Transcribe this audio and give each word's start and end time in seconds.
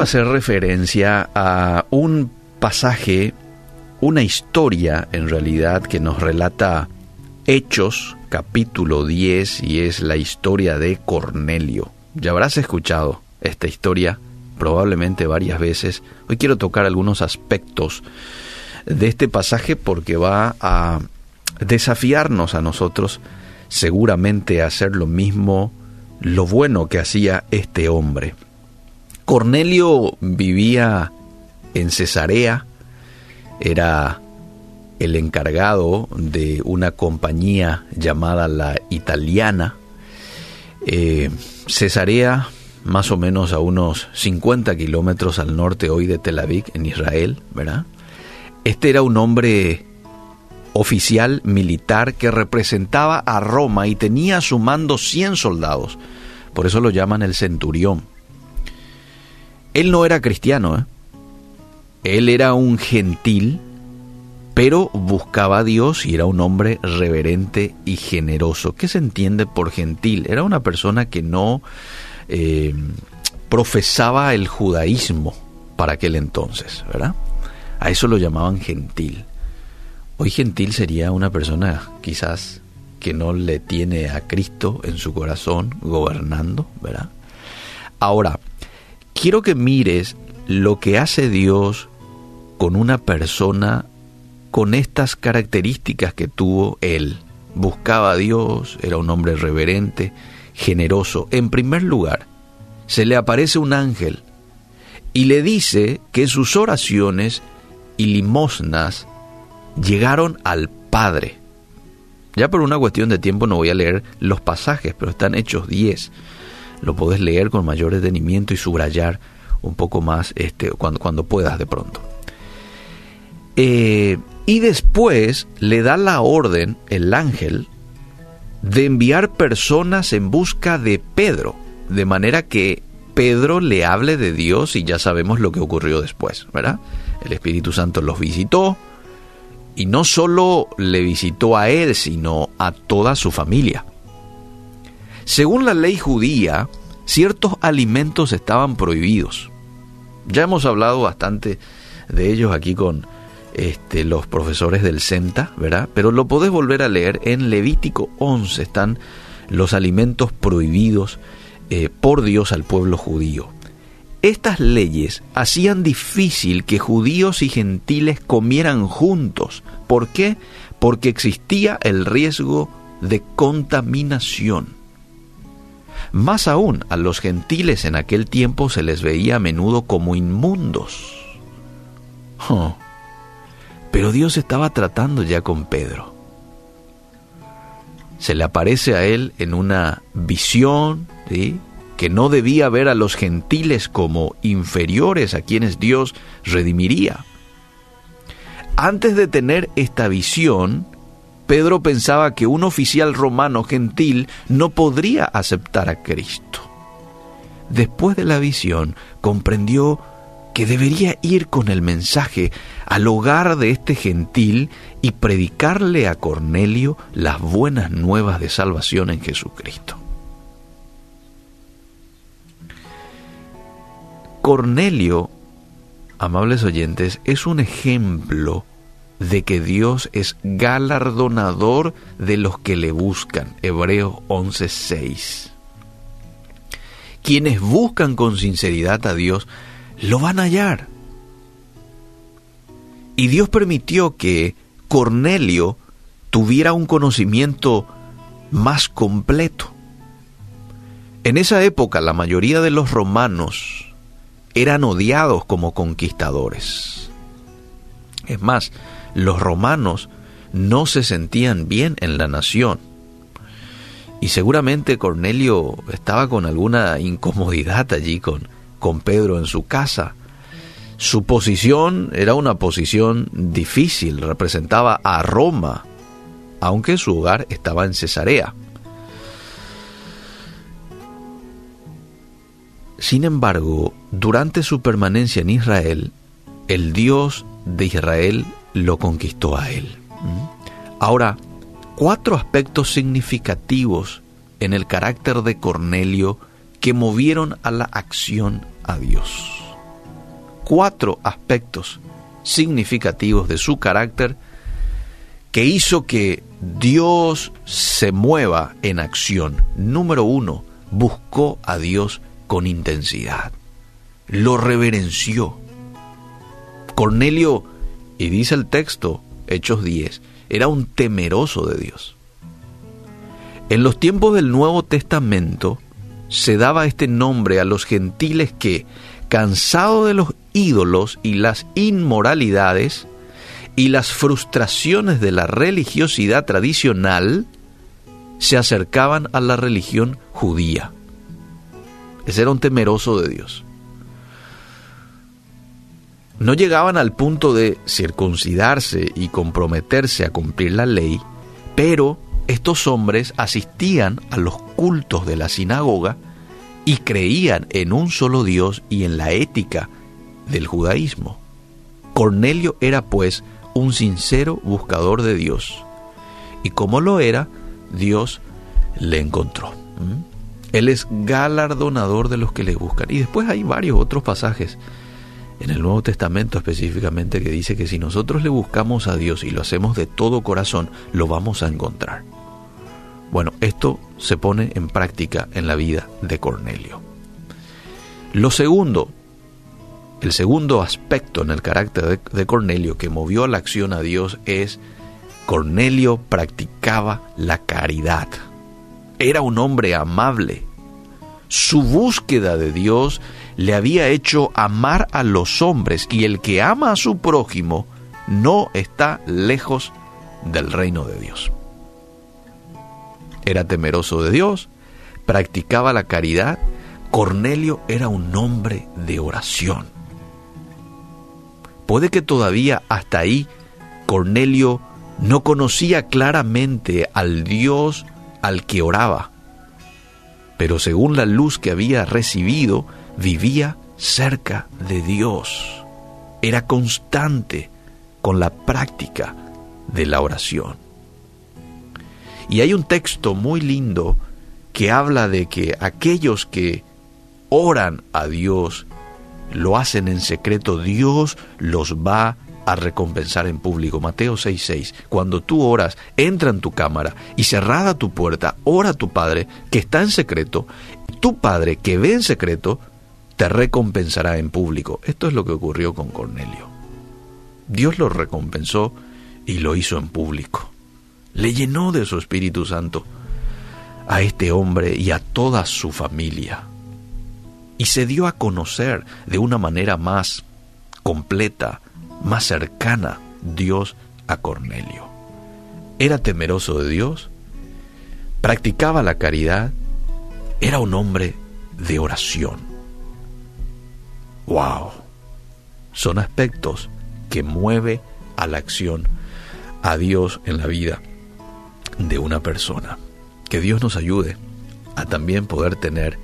hacer 0.00 0.26
referencia 0.26 1.28
a 1.34 1.84
un 1.90 2.30
pasaje, 2.58 3.34
una 4.00 4.22
historia 4.22 5.08
en 5.12 5.28
realidad 5.28 5.82
que 5.82 6.00
nos 6.00 6.20
relata 6.20 6.88
Hechos 7.46 8.16
capítulo 8.30 9.04
10 9.04 9.62
y 9.62 9.80
es 9.80 10.00
la 10.00 10.16
historia 10.16 10.78
de 10.78 10.98
Cornelio. 11.04 11.90
Ya 12.14 12.30
habrás 12.30 12.56
escuchado 12.56 13.20
esta 13.42 13.66
historia 13.66 14.18
probablemente 14.58 15.26
varias 15.26 15.58
veces. 15.58 16.02
Hoy 16.28 16.36
quiero 16.38 16.56
tocar 16.56 16.86
algunos 16.86 17.20
aspectos 17.22 18.02
de 18.86 19.08
este 19.08 19.28
pasaje 19.28 19.76
porque 19.76 20.16
va 20.16 20.56
a 20.60 21.00
desafiarnos 21.60 22.54
a 22.54 22.62
nosotros 22.62 23.20
seguramente 23.68 24.62
a 24.62 24.66
hacer 24.66 24.96
lo 24.96 25.06
mismo, 25.06 25.72
lo 26.20 26.46
bueno 26.46 26.86
que 26.86 26.98
hacía 26.98 27.44
este 27.50 27.88
hombre. 27.88 28.34
Cornelio 29.30 30.18
vivía 30.20 31.12
en 31.74 31.92
Cesarea, 31.92 32.66
era 33.60 34.20
el 34.98 35.14
encargado 35.14 36.08
de 36.16 36.60
una 36.64 36.90
compañía 36.90 37.84
llamada 37.94 38.48
la 38.48 38.80
Italiana. 38.90 39.76
Eh, 40.84 41.30
Cesarea, 41.68 42.48
más 42.82 43.12
o 43.12 43.18
menos 43.18 43.52
a 43.52 43.60
unos 43.60 44.08
50 44.14 44.76
kilómetros 44.76 45.38
al 45.38 45.56
norte 45.56 45.90
hoy 45.90 46.08
de 46.08 46.18
Tel 46.18 46.40
Aviv, 46.40 46.64
en 46.74 46.86
Israel, 46.86 47.40
¿verdad? 47.54 47.84
Este 48.64 48.90
era 48.90 49.02
un 49.02 49.16
hombre 49.16 49.86
oficial 50.72 51.40
militar 51.44 52.14
que 52.14 52.32
representaba 52.32 53.20
a 53.20 53.38
Roma 53.38 53.86
y 53.86 53.94
tenía 53.94 54.38
a 54.38 54.40
su 54.40 54.58
mando 54.58 54.98
100 54.98 55.36
soldados. 55.36 55.98
Por 56.52 56.66
eso 56.66 56.80
lo 56.80 56.90
llaman 56.90 57.22
el 57.22 57.36
centurión. 57.36 58.02
Él 59.74 59.90
no 59.90 60.04
era 60.04 60.20
cristiano, 60.20 60.78
¿eh? 60.78 60.84
él 62.04 62.28
era 62.28 62.54
un 62.54 62.78
gentil, 62.78 63.60
pero 64.54 64.90
buscaba 64.92 65.58
a 65.58 65.64
Dios 65.64 66.06
y 66.06 66.14
era 66.14 66.26
un 66.26 66.40
hombre 66.40 66.78
reverente 66.82 67.74
y 67.84 67.96
generoso. 67.96 68.74
¿Qué 68.74 68.88
se 68.88 68.98
entiende 68.98 69.46
por 69.46 69.70
gentil? 69.70 70.26
Era 70.28 70.42
una 70.42 70.60
persona 70.60 71.06
que 71.06 71.22
no 71.22 71.62
eh, 72.28 72.74
profesaba 73.48 74.34
el 74.34 74.48
judaísmo 74.48 75.34
para 75.76 75.94
aquel 75.94 76.16
entonces, 76.16 76.84
¿verdad? 76.92 77.14
A 77.78 77.90
eso 77.90 78.06
lo 78.06 78.18
llamaban 78.18 78.60
gentil. 78.60 79.24
Hoy 80.16 80.30
gentil 80.30 80.72
sería 80.72 81.12
una 81.12 81.30
persona 81.30 81.88
quizás 82.02 82.60
que 82.98 83.14
no 83.14 83.32
le 83.32 83.58
tiene 83.60 84.10
a 84.10 84.20
Cristo 84.20 84.80
en 84.84 84.98
su 84.98 85.14
corazón 85.14 85.74
gobernando, 85.80 86.66
¿verdad? 86.82 87.08
Ahora, 87.98 88.38
quiero 89.20 89.42
que 89.42 89.54
mires 89.54 90.16
lo 90.46 90.80
que 90.80 90.98
hace 90.98 91.28
Dios 91.28 91.88
con 92.56 92.74
una 92.74 92.96
persona 92.96 93.84
con 94.50 94.72
estas 94.72 95.14
características 95.14 96.14
que 96.14 96.26
tuvo 96.26 96.78
él. 96.80 97.18
Buscaba 97.54 98.12
a 98.12 98.16
Dios, 98.16 98.78
era 98.82 98.96
un 98.96 99.10
hombre 99.10 99.36
reverente, 99.36 100.12
generoso. 100.54 101.28
En 101.30 101.50
primer 101.50 101.82
lugar, 101.82 102.26
se 102.86 103.04
le 103.04 103.16
aparece 103.16 103.58
un 103.58 103.74
ángel 103.74 104.22
y 105.12 105.26
le 105.26 105.42
dice 105.42 106.00
que 106.12 106.26
sus 106.26 106.56
oraciones 106.56 107.42
y 107.98 108.06
limosnas 108.06 109.06
llegaron 109.80 110.38
al 110.44 110.70
Padre. 110.70 111.36
Ya 112.36 112.48
por 112.48 112.62
una 112.62 112.78
cuestión 112.78 113.10
de 113.10 113.18
tiempo 113.18 113.46
no 113.46 113.56
voy 113.56 113.68
a 113.68 113.74
leer 113.74 114.02
los 114.18 114.40
pasajes, 114.40 114.94
pero 114.98 115.10
están 115.10 115.34
hechos 115.34 115.68
10 115.68 116.10
lo 116.82 116.96
podés 116.96 117.20
leer 117.20 117.50
con 117.50 117.64
mayor 117.64 117.94
detenimiento 117.94 118.54
y 118.54 118.56
subrayar 118.56 119.20
un 119.62 119.74
poco 119.74 120.00
más 120.00 120.32
este, 120.36 120.70
cuando, 120.70 120.98
cuando 120.98 121.24
puedas 121.24 121.58
de 121.58 121.66
pronto. 121.66 122.00
Eh, 123.56 124.18
y 124.46 124.60
después 124.60 125.46
le 125.58 125.82
da 125.82 125.96
la 125.96 126.20
orden, 126.22 126.76
el 126.88 127.12
ángel, 127.14 127.68
de 128.62 128.86
enviar 128.86 129.32
personas 129.32 130.12
en 130.12 130.30
busca 130.30 130.78
de 130.78 130.98
Pedro, 130.98 131.54
de 131.88 132.04
manera 132.04 132.42
que 132.42 132.82
Pedro 133.14 133.60
le 133.60 133.84
hable 133.84 134.16
de 134.16 134.32
Dios 134.32 134.76
y 134.76 134.84
ya 134.84 134.98
sabemos 134.98 135.40
lo 135.40 135.52
que 135.52 135.60
ocurrió 135.60 136.00
después, 136.00 136.46
¿verdad? 136.52 136.78
El 137.24 137.32
Espíritu 137.32 137.72
Santo 137.72 138.00
los 138.00 138.18
visitó 138.18 138.76
y 139.76 139.86
no 139.86 140.04
solo 140.04 140.68
le 140.78 141.00
visitó 141.00 141.56
a 141.56 141.68
él, 141.68 141.94
sino 141.94 142.50
a 142.58 142.72
toda 142.72 143.16
su 143.16 143.30
familia. 143.30 143.84
Según 145.24 145.64
la 145.64 145.74
ley 145.74 145.96
judía, 145.96 146.68
ciertos 147.10 147.54
alimentos 147.60 148.32
estaban 148.32 148.76
prohibidos. 148.76 149.50
Ya 150.28 150.44
hemos 150.44 150.64
hablado 150.64 151.00
bastante 151.00 151.58
de 152.08 152.32
ellos 152.32 152.52
aquí 152.52 152.76
con 152.76 153.04
este, 153.52 154.04
los 154.04 154.28
profesores 154.28 154.84
del 154.84 155.00
CENTA, 155.00 155.52
¿verdad? 155.56 155.88
Pero 155.92 156.12
lo 156.12 156.28
podés 156.28 156.52
volver 156.52 156.82
a 156.82 156.88
leer 156.88 157.20
en 157.24 157.50
Levítico 157.50 158.10
11, 158.18 158.62
están 158.62 158.98
los 159.48 159.72
alimentos 159.72 160.30
prohibidos 160.30 161.18
eh, 161.68 161.88
por 161.88 162.22
Dios 162.22 162.52
al 162.52 162.62
pueblo 162.62 162.96
judío. 162.96 163.48
Estas 164.22 164.60
leyes 164.60 165.24
hacían 165.34 165.82
difícil 165.82 166.62
que 166.62 166.78
judíos 166.78 167.42
y 167.42 167.48
gentiles 167.48 168.20
comieran 168.20 168.86
juntos. 168.86 169.64
¿Por 169.88 170.06
qué? 170.08 170.36
Porque 170.78 171.08
existía 171.08 171.76
el 171.82 172.06
riesgo 172.06 172.70
de 173.00 173.20
contaminación. 173.34 174.79
Más 176.12 176.48
aún, 176.48 176.84
a 176.88 176.96
los 176.96 177.20
gentiles 177.20 177.84
en 177.84 177.94
aquel 177.94 178.28
tiempo 178.28 178.68
se 178.68 178.82
les 178.82 179.02
veía 179.02 179.36
a 179.36 179.40
menudo 179.40 179.82
como 179.82 180.16
inmundos. 180.16 181.16
Oh. 182.48 182.76
Pero 183.90 184.12
Dios 184.12 184.36
estaba 184.36 184.70
tratando 184.70 185.22
ya 185.22 185.42
con 185.42 185.66
Pedro. 185.66 186.14
Se 188.18 188.34
le 188.34 188.44
aparece 188.44 188.94
a 188.94 189.04
él 189.04 189.32
en 189.38 189.54
una 189.54 190.02
visión, 190.14 191.06
que 191.96 192.08
no 192.08 192.28
debía 192.28 192.68
ver 192.68 192.88
a 192.88 192.94
los 192.94 193.14
gentiles 193.14 193.88
como 193.88 194.34
inferiores 194.42 195.34
a 195.34 195.42
quienes 195.42 195.78
Dios 195.78 196.14
redimiría. 196.44 197.24
Antes 198.76 199.16
de 199.16 199.26
tener 199.26 199.70
esta 199.76 200.08
visión, 200.08 200.86
Pedro 201.50 201.82
pensaba 201.82 202.36
que 202.36 202.46
un 202.46 202.62
oficial 202.62 203.12
romano 203.12 203.64
gentil 203.64 204.28
no 204.48 204.70
podría 204.70 205.24
aceptar 205.24 205.88
a 205.88 206.00
Cristo. 206.00 206.60
Después 207.70 208.16
de 208.16 208.24
la 208.24 208.38
visión, 208.38 208.94
comprendió 209.20 209.98
que 210.54 210.64
debería 210.64 211.18
ir 211.22 211.48
con 211.48 211.66
el 211.66 211.82
mensaje 211.82 212.52
al 212.86 213.08
hogar 213.08 213.56
de 213.56 213.70
este 213.70 213.96
gentil 213.96 214.70
y 215.02 215.10
predicarle 215.10 216.06
a 216.06 216.14
Cornelio 216.14 216.96
las 217.14 217.40
buenas 217.40 217.90
nuevas 217.90 218.38
de 218.38 218.48
salvación 218.48 219.10
en 219.10 219.20
Jesucristo. 219.20 219.96
Cornelio, 224.40 225.30
amables 226.16 226.62
oyentes, 226.62 227.20
es 227.24 227.44
un 227.44 227.58
ejemplo 227.58 228.64
de 229.20 229.42
que 229.42 229.60
Dios 229.60 230.08
es 230.12 230.36
galardonador 230.42 231.94
de 232.18 232.36
los 232.38 232.58
que 232.58 232.74
le 232.74 232.90
buscan. 232.90 233.54
Hebreos 233.62 234.16
11:6. 234.28 235.52
Quienes 237.22 237.60
buscan 237.60 238.16
con 238.16 238.38
sinceridad 238.38 239.06
a 239.06 239.14
Dios, 239.14 239.46
lo 240.00 240.18
van 240.18 240.40
a 240.40 240.44
hallar. 240.44 240.88
Y 243.14 243.28
Dios 243.28 243.50
permitió 243.50 244.16
que 244.16 244.56
Cornelio 244.88 245.76
tuviera 246.30 246.72
un 246.72 246.86
conocimiento 246.86 247.86
más 248.50 248.88
completo. 248.88 249.70
En 251.24 251.36
esa 251.36 251.62
época 251.62 252.00
la 252.00 252.14
mayoría 252.14 252.62
de 252.62 252.70
los 252.70 252.90
romanos 252.90 253.92
eran 254.54 254.82
odiados 254.82 255.44
como 255.44 255.74
conquistadores. 255.74 257.10
Es 258.26 258.40
más, 258.40 258.72
los 259.14 259.40
romanos 259.40 260.08
no 260.52 260.86
se 260.86 261.02
sentían 261.02 261.68
bien 261.68 261.96
en 262.00 262.18
la 262.18 262.28
nación. 262.28 262.78
Y 264.20 264.28
seguramente 264.28 264.98
Cornelio 264.98 265.76
estaba 265.92 266.28
con 266.28 266.44
alguna 266.44 266.98
incomodidad 267.00 267.92
allí 267.92 268.20
con, 268.20 268.48
con 268.78 269.00
Pedro 269.00 269.38
en 269.38 269.46
su 269.46 269.66
casa. 269.66 270.14
Su 270.98 271.22
posición 271.22 272.10
era 272.12 272.34
una 272.34 272.56
posición 272.56 273.28
difícil, 273.32 274.20
representaba 274.20 275.00
a 275.02 275.22
Roma, 275.22 275.84
aunque 276.60 276.98
su 276.98 277.18
hogar 277.18 277.46
estaba 277.48 277.86
en 277.86 277.94
Cesarea. 277.94 278.54
Sin 282.98 283.24
embargo, 283.24 283.94
durante 284.10 284.62
su 284.62 284.82
permanencia 284.82 285.40
en 285.40 285.48
Israel, 285.48 286.12
el 286.68 286.92
Dios 286.92 287.46
de 287.64 287.86
Israel 287.86 288.44
lo 288.74 288.98
conquistó 288.98 289.56
a 289.56 289.70
él. 289.70 289.96
Ahora, 290.98 291.36
cuatro 291.96 292.36
aspectos 292.36 292.92
significativos 292.92 294.22
en 294.60 294.72
el 294.72 294.86
carácter 294.86 295.42
de 295.42 295.56
Cornelio 295.58 296.38
que 296.80 296.92
movieron 296.92 297.58
a 297.62 297.70
la 297.70 297.84
acción 297.84 298.64
a 298.84 298.98
Dios. 298.98 299.62
cuatro 300.70 301.18
aspectos 301.24 301.98
significativos 302.44 303.48
de 303.48 303.58
su 303.58 303.78
carácter 303.78 304.36
que 305.50 305.64
hizo 305.64 306.06
que 306.06 306.44
Dios 306.78 307.50
se 307.64 308.12
mueva 308.12 308.74
en 308.82 309.00
acción. 309.00 309.56
Número 309.74 310.22
uno, 310.22 310.64
buscó 310.92 311.58
a 311.64 311.76
Dios 311.78 312.20
con 312.46 312.68
intensidad, 312.68 313.50
lo 314.28 314.58
reverenció. 314.58 315.58
Cornelio, 316.94 317.64
y 318.20 318.28
dice 318.28 318.54
el 318.54 318.66
texto, 318.66 319.22
Hechos 319.46 319.82
10, 319.82 320.20
era 320.50 320.68
un 320.68 320.84
temeroso 320.84 321.64
de 321.64 321.78
Dios. 321.78 322.16
En 323.70 323.82
los 323.82 323.98
tiempos 323.98 324.34
del 324.34 324.50
Nuevo 324.50 324.82
Testamento 324.82 325.78
se 326.28 326.58
daba 326.58 326.84
este 326.84 327.08
nombre 327.08 327.60
a 327.60 327.64
los 327.64 327.86
gentiles 327.86 328.52
que, 328.52 328.84
cansados 329.30 330.06
de 330.06 330.12
los 330.12 330.34
ídolos 330.52 331.18
y 331.22 331.36
las 331.36 331.64
inmoralidades 331.74 333.06
y 333.74 333.88
las 333.88 334.12
frustraciones 334.12 335.22
de 335.22 335.32
la 335.32 335.46
religiosidad 335.46 336.44
tradicional, 336.44 337.46
se 338.38 338.58
acercaban 338.58 339.28
a 339.32 339.40
la 339.40 339.56
religión 339.56 340.18
judía. 340.32 340.92
Ese 342.26 342.42
era 342.42 342.50
un 342.50 342.60
temeroso 342.60 343.18
de 343.18 343.30
Dios. 343.30 343.64
No 346.40 346.54
llegaban 346.54 346.96
al 346.96 347.12
punto 347.12 347.52
de 347.52 347.76
circuncidarse 347.86 349.12
y 349.14 349.28
comprometerse 349.28 350.24
a 350.24 350.30
cumplir 350.30 350.72
la 350.72 350.86
ley, 350.86 351.20
pero 351.76 352.18
estos 352.46 352.86
hombres 352.86 353.34
asistían 353.36 354.20
a 354.30 354.38
los 354.38 354.56
cultos 354.56 355.26
de 355.26 355.36
la 355.36 355.50
sinagoga 355.50 356.16
y 356.86 356.96
creían 356.96 357.66
en 357.68 357.92
un 357.92 358.10
solo 358.10 358.42
Dios 358.42 358.82
y 358.88 359.04
en 359.04 359.18
la 359.18 359.32
ética 359.32 359.90
del 360.50 360.66
judaísmo. 360.66 361.38
Cornelio 362.14 362.74
era 362.80 363.02
pues 363.02 363.44
un 363.74 363.92
sincero 363.92 364.58
buscador 364.62 365.20
de 365.20 365.34
Dios. 365.34 365.84
Y 366.62 366.70
como 366.70 367.02
lo 367.02 367.20
era, 367.20 367.48
Dios 367.92 368.40
le 368.98 369.20
encontró. 369.20 369.74
Él 370.72 370.88
es 370.88 371.06
galardonador 371.10 372.30
de 372.30 372.38
los 372.38 372.52
que 372.52 372.64
le 372.64 372.76
buscan. 372.76 373.10
Y 373.10 373.18
después 373.18 373.46
hay 373.46 373.62
varios 373.62 374.00
otros 374.00 374.22
pasajes 374.22 374.78
en 375.60 375.70
el 375.70 375.82
Nuevo 375.82 376.02
Testamento 376.02 376.58
específicamente 376.58 377.42
que 377.42 377.50
dice 377.50 377.76
que 377.76 377.86
si 377.86 377.98
nosotros 377.98 378.42
le 378.42 378.48
buscamos 378.48 379.06
a 379.06 379.16
Dios 379.16 379.44
y 379.44 379.50
lo 379.50 379.60
hacemos 379.60 379.94
de 379.94 380.06
todo 380.06 380.40
corazón, 380.40 380.90
lo 381.12 381.26
vamos 381.26 381.62
a 381.62 381.68
encontrar. 381.68 382.22
Bueno, 383.30 383.52
esto 383.60 384.00
se 384.18 384.36
pone 384.36 384.72
en 384.74 384.88
práctica 384.88 385.48
en 385.52 385.66
la 385.66 385.76
vida 385.76 386.08
de 386.22 386.40
Cornelio. 386.40 387.00
Lo 388.32 388.50
segundo, 388.50 389.08
el 390.20 390.32
segundo 390.32 390.82
aspecto 390.82 391.42
en 391.42 391.50
el 391.50 391.62
carácter 391.62 392.20
de, 392.32 392.46
Cornelio 392.46 392.96
que 392.96 393.08
movió 393.08 393.46
la 393.46 393.58
acción 393.58 393.92
a 393.92 394.00
Dios 394.00 394.38
es 394.46 394.80
Cornelio 395.46 396.18
practicaba 396.28 397.22
la 397.36 397.58
caridad. 397.58 398.28
Era 399.18 399.42
un 399.42 399.58
hombre 399.58 399.94
amable. 399.94 400.64
Su 401.50 401.82
búsqueda 401.82 402.56
de 402.56 402.72
Dios 402.72 403.20
le 403.56 403.74
había 403.74 404.08
hecho 404.08 404.50
amar 404.54 405.06
a 405.12 405.22
los 405.22 405.60
hombres 405.60 406.08
y 406.10 406.24
el 406.24 406.40
que 406.40 406.62
ama 406.62 406.92
a 406.92 406.96
su 406.96 407.18
prójimo 407.18 407.86
no 408.26 408.70
está 408.72 409.20
lejos 409.26 409.92
del 410.46 410.72
reino 410.72 411.04
de 411.04 411.20
Dios 411.20 411.52
era 413.50 413.64
temeroso 413.64 414.22
de 414.22 414.30
Dios, 414.30 414.68
practicaba 415.26 415.92
la 415.92 416.04
caridad, 416.04 416.58
Cornelio 417.10 417.80
era 417.88 418.08
un 418.08 418.34
hombre 418.36 418.86
de 418.96 419.18
oración. 419.18 419.86
Puede 421.86 422.08
que 422.10 422.22
todavía 422.22 422.82
hasta 422.88 423.18
ahí 423.18 423.48
Cornelio 424.06 424.80
no 425.18 425.40
conocía 425.42 426.06
claramente 426.06 427.10
al 427.12 427.44
Dios 427.44 428.06
al 428.42 428.64
que 428.64 428.82
oraba, 428.82 429.30
pero 430.60 430.78
según 430.78 431.16
la 431.16 431.24
luz 431.24 431.58
que 431.58 431.70
había 431.70 432.04
recibido, 432.04 432.84
vivía 433.16 433.78
cerca 433.96 434.66
de 434.86 435.00
Dios. 435.00 435.86
Era 436.42 436.66
constante 436.66 437.70
con 438.20 438.40
la 438.40 438.50
práctica 438.50 439.34
de 439.90 440.04
la 440.04 440.20
oración. 440.20 440.76
Y 442.50 442.60
hay 442.60 442.74
un 442.74 442.82
texto 442.82 443.34
muy 443.34 443.62
lindo 443.62 444.18
que 444.74 444.90
habla 444.90 445.28
de 445.28 445.46
que 445.46 445.78
aquellos 445.80 446.44
que 446.44 446.84
oran 447.48 448.02
a 448.12 448.26
Dios, 448.26 448.86
lo 449.54 449.78
hacen 449.78 450.08
en 450.08 450.20
secreto, 450.20 450.76
Dios 450.76 451.38
los 451.56 451.96
va 451.96 452.36
a 452.72 452.76
recompensar 452.76 453.46
en 453.46 453.58
público. 453.58 454.00
Mateo 454.00 454.36
6:6. 454.36 454.94
Cuando 455.08 455.40
tú 455.42 455.62
oras, 455.62 455.96
entra 456.16 456.50
en 456.50 456.60
tu 456.60 456.72
cámara 456.72 457.14
y 457.36 457.44
cerrada 457.44 457.94
tu 457.94 458.10
puerta, 458.10 458.56
ora 458.64 458.90
a 458.90 458.94
tu 458.94 459.10
Padre 459.10 459.46
que 459.70 459.78
está 459.78 460.02
en 460.02 460.10
secreto. 460.10 460.66
Tu 461.20 461.38
Padre 461.38 461.76
que 461.76 461.98
ve 461.98 462.14
en 462.14 462.22
secreto, 462.22 462.80
te 463.36 463.48
recompensará 463.48 464.38
en 464.38 464.50
público. 464.50 465.00
Esto 465.04 465.28
es 465.28 465.34
lo 465.34 465.44
que 465.44 465.52
ocurrió 465.52 465.94
con 465.94 466.08
Cornelio. 466.08 466.68
Dios 467.68 467.98
lo 467.98 468.08
recompensó 468.08 468.92
y 469.46 469.58
lo 469.58 469.76
hizo 469.76 469.98
en 469.98 470.08
público 470.08 470.70
le 471.34 471.52
llenó 471.52 471.92
de 471.92 472.04
su 472.04 472.18
Espíritu 472.18 472.64
Santo 472.64 473.04
a 474.08 474.22
este 474.22 474.50
hombre 474.50 474.96
y 474.96 475.10
a 475.12 475.18
toda 475.18 475.64
su 475.66 475.92
familia. 475.92 476.64
Y 477.78 477.86
se 477.86 478.06
dio 478.06 478.26
a 478.26 478.32
conocer 478.32 479.04
de 479.26 479.38
una 479.38 479.56
manera 479.56 479.96
más 479.96 480.44
completa, 481.02 481.80
más 482.22 482.44
cercana 482.44 483.18
Dios 483.42 483.96
a 484.26 484.36
Cornelio. 484.38 485.08
Era 485.98 486.18
temeroso 486.18 486.82
de 486.82 486.88
Dios, 486.88 487.30
practicaba 488.40 489.02
la 489.02 489.16
caridad, 489.16 489.72
era 490.60 490.78
un 490.78 490.94
hombre 490.94 491.34
de 491.78 491.98
oración. 491.98 492.58
¡Wow! 494.46 494.90
Son 495.92 496.18
aspectos 496.18 496.88
que 497.28 497.42
mueve 497.42 498.00
a 498.36 498.46
la 498.46 498.58
acción 498.58 499.06
a 499.82 499.96
Dios 499.96 500.40
en 500.44 500.58
la 500.58 500.66
vida 500.66 501.00
de 501.98 502.18
una 502.18 502.40
persona. 502.40 502.98
Que 503.48 503.60
Dios 503.60 503.82
nos 503.82 503.96
ayude 503.96 504.36
a 504.96 505.06
también 505.06 505.46
poder 505.46 505.76
tener 505.76 506.18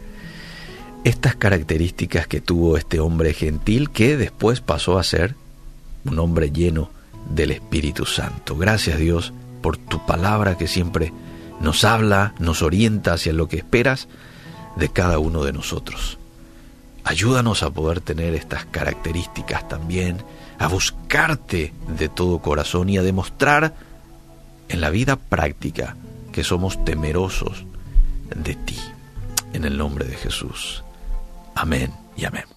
estas 1.04 1.36
características 1.36 2.26
que 2.26 2.40
tuvo 2.40 2.76
este 2.76 3.00
hombre 3.00 3.32
gentil 3.32 3.90
que 3.90 4.16
después 4.16 4.60
pasó 4.60 4.98
a 4.98 5.04
ser 5.04 5.36
un 6.08 6.18
hombre 6.18 6.50
lleno 6.50 6.90
del 7.30 7.50
Espíritu 7.50 8.04
Santo. 8.04 8.56
Gracias 8.56 8.98
Dios 8.98 9.32
por 9.62 9.76
tu 9.76 10.04
palabra 10.06 10.56
que 10.56 10.68
siempre 10.68 11.12
nos 11.60 11.84
habla, 11.84 12.34
nos 12.38 12.62
orienta 12.62 13.14
hacia 13.14 13.32
lo 13.32 13.48
que 13.48 13.56
esperas 13.56 14.08
de 14.76 14.88
cada 14.90 15.18
uno 15.18 15.42
de 15.42 15.52
nosotros. 15.52 16.18
Ayúdanos 17.04 17.62
a 17.62 17.70
poder 17.70 18.00
tener 18.00 18.34
estas 18.34 18.64
características 18.66 19.68
también, 19.68 20.18
a 20.58 20.68
buscarte 20.68 21.72
de 21.88 22.08
todo 22.08 22.40
corazón 22.40 22.88
y 22.88 22.98
a 22.98 23.02
demostrar 23.02 23.74
en 24.68 24.80
la 24.80 24.90
vida 24.90 25.16
práctica 25.16 25.96
que 26.32 26.44
somos 26.44 26.84
temerosos 26.84 27.64
de 28.34 28.54
ti. 28.54 28.78
En 29.52 29.64
el 29.64 29.78
nombre 29.78 30.04
de 30.04 30.16
Jesús. 30.16 30.82
Amén 31.54 31.92
y 32.16 32.24
amén. 32.24 32.55